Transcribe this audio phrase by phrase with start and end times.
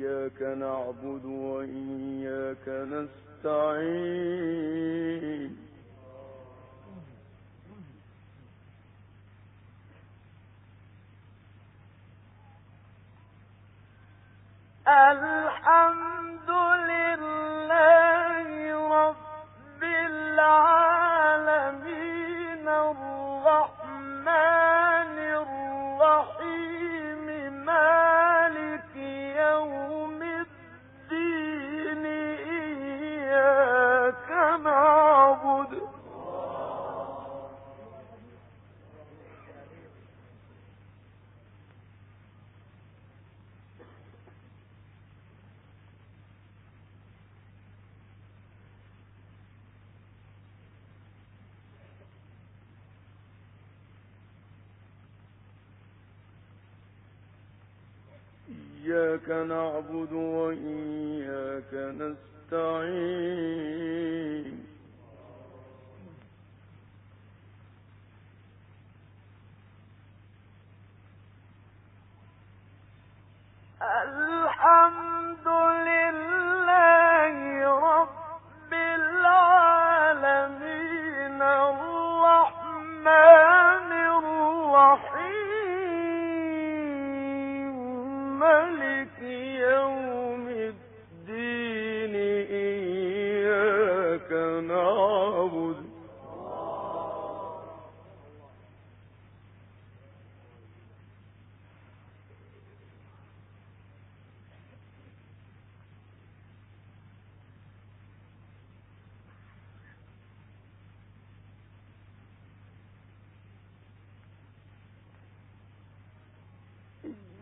[0.00, 4.44] إياك نعبد وإياك نستعين.
[14.88, 15.43] ألا
[58.84, 61.74] إياك نعبد وإياك
[62.52, 63.04] نستعين.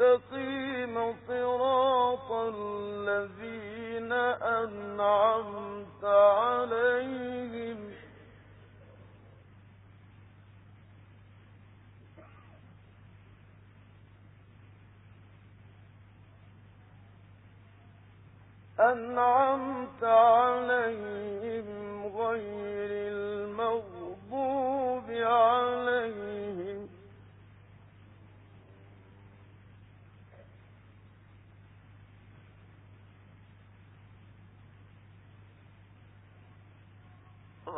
[0.00, 7.92] مستقيم صراط الذين أنعمت عليهم.
[18.80, 21.72] أنعمت عليهم
[22.16, 22.71] غير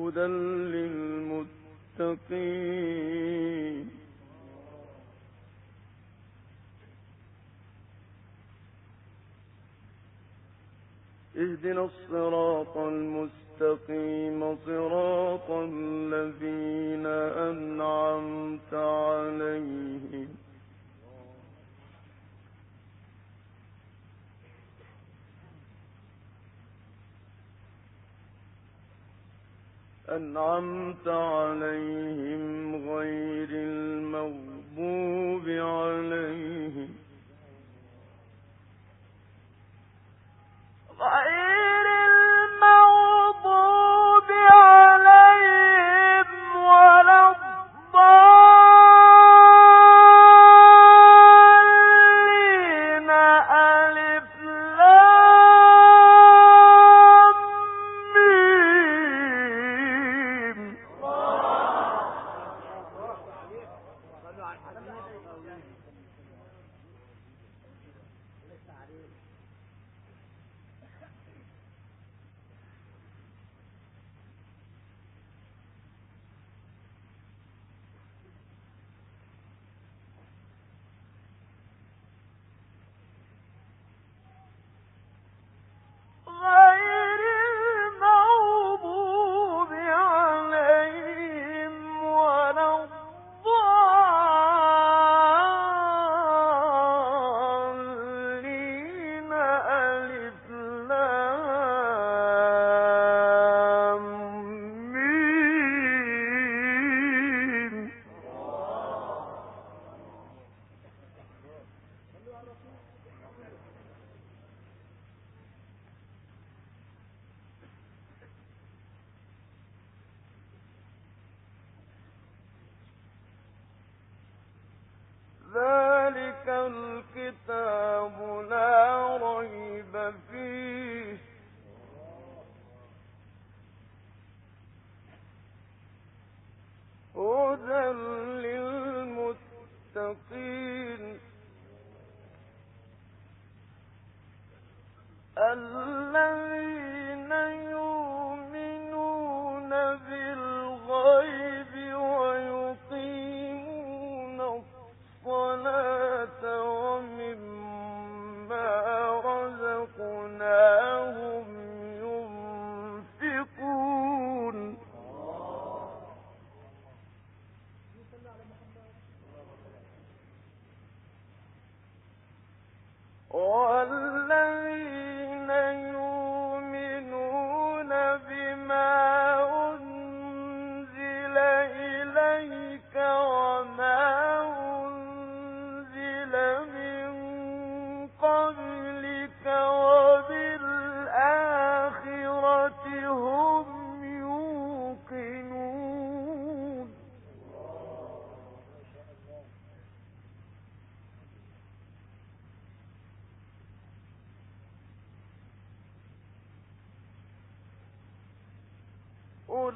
[0.00, 0.26] هدى
[2.00, 3.90] للمتقين.
[11.36, 17.06] اهدنا الصراط المستقيم صراط الذين
[17.50, 20.28] أنعمت عليهم.
[30.10, 36.59] أنعمت عليهم غير المغضوب عليهم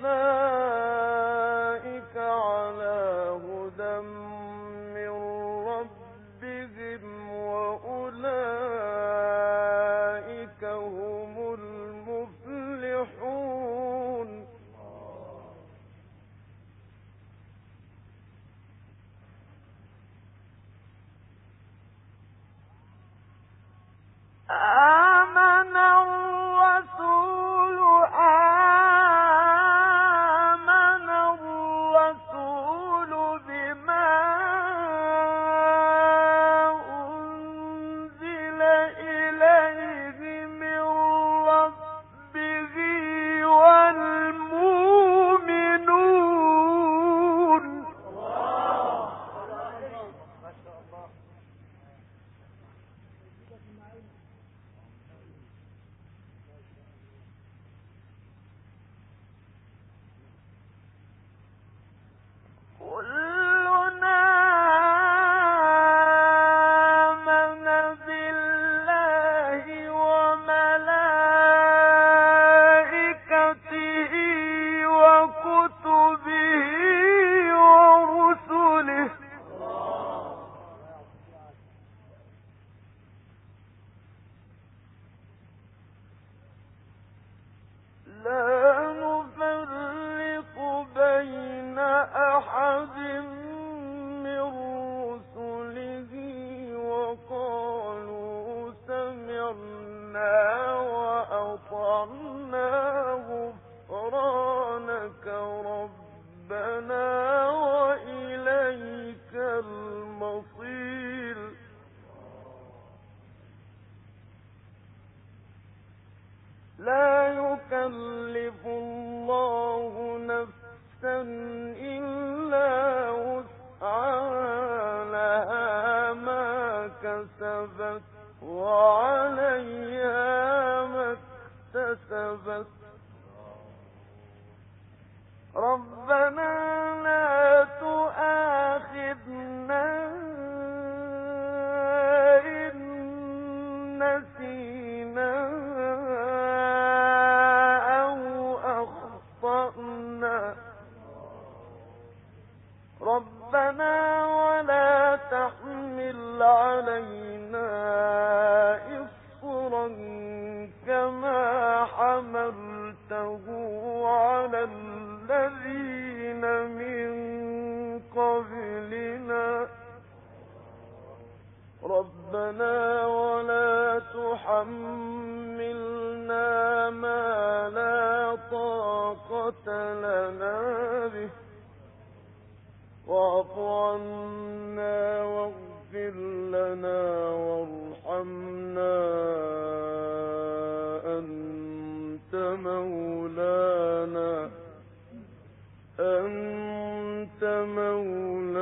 [0.02, 0.43] Lord.
[117.84, 121.20] يكلف الله نفسا
[121.80, 128.02] إلا وسعها لها ما كسبت
[128.42, 130.14] وعليها
[130.86, 131.16] ما
[131.74, 132.66] اكتسبت
[192.74, 194.50] مولانا
[196.00, 197.42] أنت
[197.76, 198.53] مولانا.